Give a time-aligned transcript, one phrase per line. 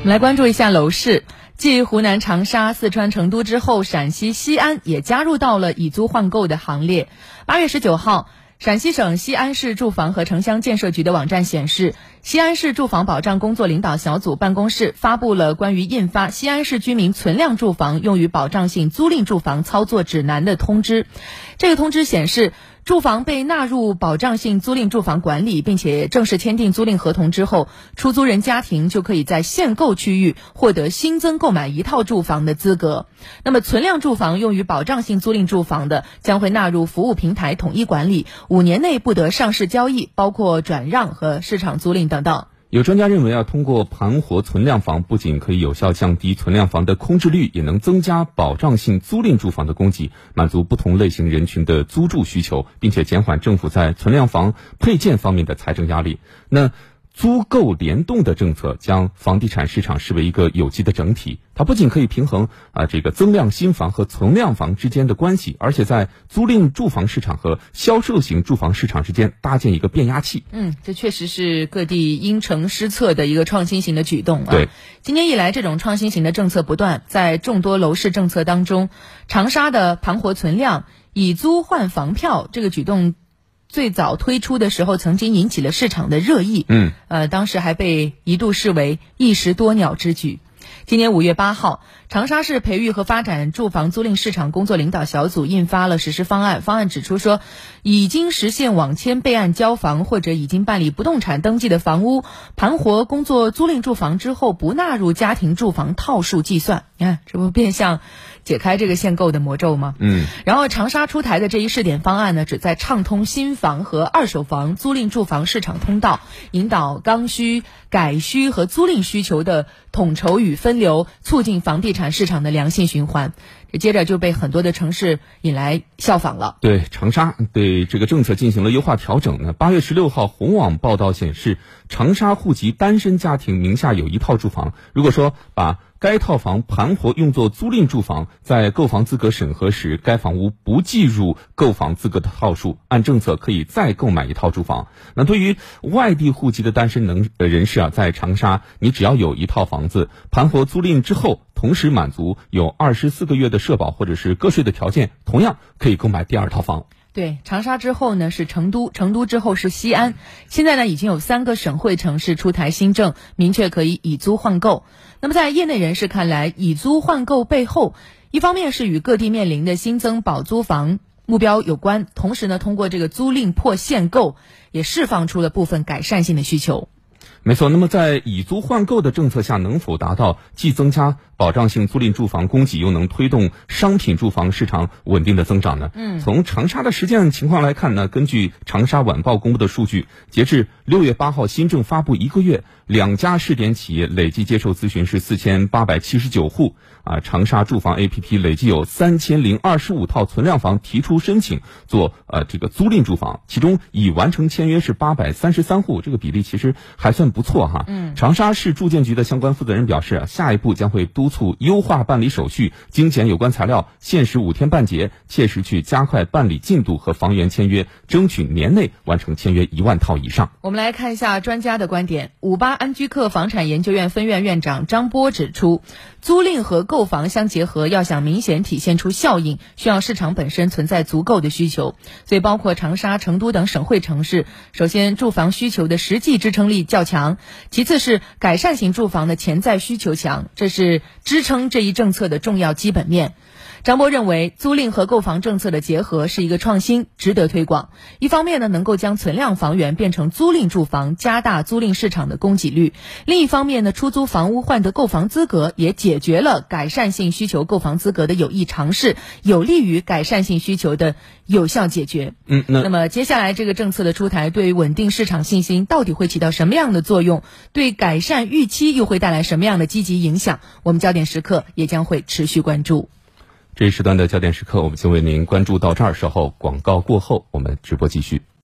[0.00, 1.24] 我们来关注一下楼市。
[1.58, 7.08] 继湖南长沙、四川成都之后，陕西西安也加入到了以租换购的行列。
[7.44, 8.26] 八月十九号。
[8.58, 21.06] 陕西省西安市住房和城乡建设局的网站显示，西安市住房保障工作领导小组办公室发布了关于印发《西安市居民存量住房用于保障性租赁住房操作指南》的通知。
[21.56, 22.52] 这个通知显示，
[22.84, 33.06] 住房被纳入保障性租赁住房管理，并且正式签订租赁合同之后，出租人家庭就可以在限购区域获得新增购买一套住房的资格。
[33.44, 38.26] 那么，存量住房用于保障性租赁住房的，将会纳入服务平台统一管理。
[38.48, 42.46] 五年内不得上市交易，包括转让和市场租赁等等。
[42.70, 56.20] 有专家认为啊，通过盘活存量房，不仅可以有效降低存量房的空置率，也能增加保障性租赁住房的供给，满足不同类型人群的租住需求，并且减缓政府在存量房配建方面的财政压力。
[56.48, 56.70] 那。
[57.12, 70.44] 租购联动的政策将房地产市场视为一个有机的整体，它不仅可以平衡啊这个增量新房和存量房之间的关系，而且在租赁住房市场和销售型住房市场之间搭建一个变压器。
[70.52, 74.50] 嗯，这确实是各地因城施策的一个创新型的举动啊。
[74.50, 74.68] 对，
[75.02, 78.88] 今年以来，这种创新型的政策不断，在众多楼市政策当中，
[79.28, 83.14] 长沙的盘活存量、以租换房票这个举动。
[83.70, 86.66] 最早推出的时候，曾经引起了市场的热议。
[86.68, 90.40] 嗯，呃，当时还被一度视为一石多鸟之举。
[90.86, 96.62] 今年五月八号，长沙市培育和发展住房租赁市场工作领导小组印发了实施方案。
[96.62, 97.40] 方案指出说，
[97.82, 102.24] 已经实现网签备案交房或者已经办理不动产登记的房屋，
[102.56, 106.86] 盘活工作租赁住房之后，不纳入家庭住房套数计算。
[106.96, 108.00] 你看，这不变相
[108.44, 109.94] 解开这个限购的魔咒吗？
[109.98, 110.26] 嗯。
[110.44, 123.32] 然后，长沙出台的这一试点方案呢，旨在畅通新房和二手房租赁住房市场通道，引导刚需、改需和租赁需求的统筹与分流，促进房地产市场的良性循环。
[123.72, 126.56] 这接着就被很多的城市引来效仿了。
[126.60, 129.52] 对，长沙对这个政策进行了优化调整呢。
[129.52, 131.56] 八月十六号，红网报道显示，
[131.88, 144.88] 长沙户籍单身家庭名下有一套住房，如果说把该套房盘活用作租赁住房，在购房资格审核时，该房屋不计入购房资格的套数，按政策可以再购买一套住房。
[145.14, 156.86] 那对于外地户籍的单身能呃人士啊，在长沙，你只要有一套房子盘活租赁之后，同时满足有二十四个月的社保或者是个税的条件，同样可以购买第二套房。
[157.12, 160.14] 对，长沙之后呢是成都，成都之后是西安，
[160.48, 164.84] 现在呢已经有三个省会城市出台新政，明确可以以租换购。
[165.20, 167.94] 那么在业内人士看来，以租换购背后，
[168.30, 174.36] 一方面是与各地面临的新增保租房目标有关，同时呢通过这个租赁破限购，
[174.70, 176.88] 也释放出了部分改善性的需求。
[177.42, 185.90] 没错，那么在以租换购的政策下，能否达到既增加保障性租赁住房供给，又能推动商品住房市场稳定的增长呢？
[185.94, 196.76] 嗯，从长沙的实践情况来看呢，根据长沙晚报公布的数据，截至六月八号新政发布一个月，两家试点企业累计接受咨询是四千八百七十九户。
[197.02, 207.84] 啊，长沙住房 APP 累计有三千零二十五套存量房提出申请做呃这个租赁住房，其中已完成签约是八百三十三户，这个比例其实还算不错哈。
[207.88, 220.50] 嗯，长沙市住建局的相关负责人表示啊，下一步将会督促优化办理手续，精简有关材料，限时五天办结，切实去加快办理进度和房源签约，争取年内完成签约一万套以上。
[220.60, 225.82] 我们来看一下专家的观点，五八安居客房产研究院分院院长张波指出，
[226.20, 231.94] 租赁和购房相结合，要想明显体现出效应，需要市场本身存在足够的需求。
[232.24, 237.36] 所以，包括长沙、成都等省会城市，首先住房需求的实际支撑力较强；
[237.70, 243.34] 其次是改善型住房的潜在需求强，这是支撑这一政策的重要基本面。
[243.82, 247.88] 张波认为，租赁和购房政策的结合是一个创新，值得推广。
[248.18, 252.92] 一方面呢，能够将存量房源变成租赁住房，加大租赁市场的供给率；
[253.24, 261.14] 另一方面呢，出租房屋换得购房资格，也解决了改善性需求购房资格的有益尝试，有利于改善性需求的
[261.46, 262.34] 有效解决。
[262.46, 267.42] 嗯，那那么接下来这个政策的出台，对于稳定市场信心到底会起到什么样的作用？
[267.72, 270.60] 对改善预期又会带来什么样的积极影响？
[270.82, 273.08] 我们焦点时刻也将会持续关注。
[273.80, 276.12] 这一时段的焦点时刻，我们就为您关注到这儿。
[276.12, 278.42] 稍后广告过后，我们直播继续。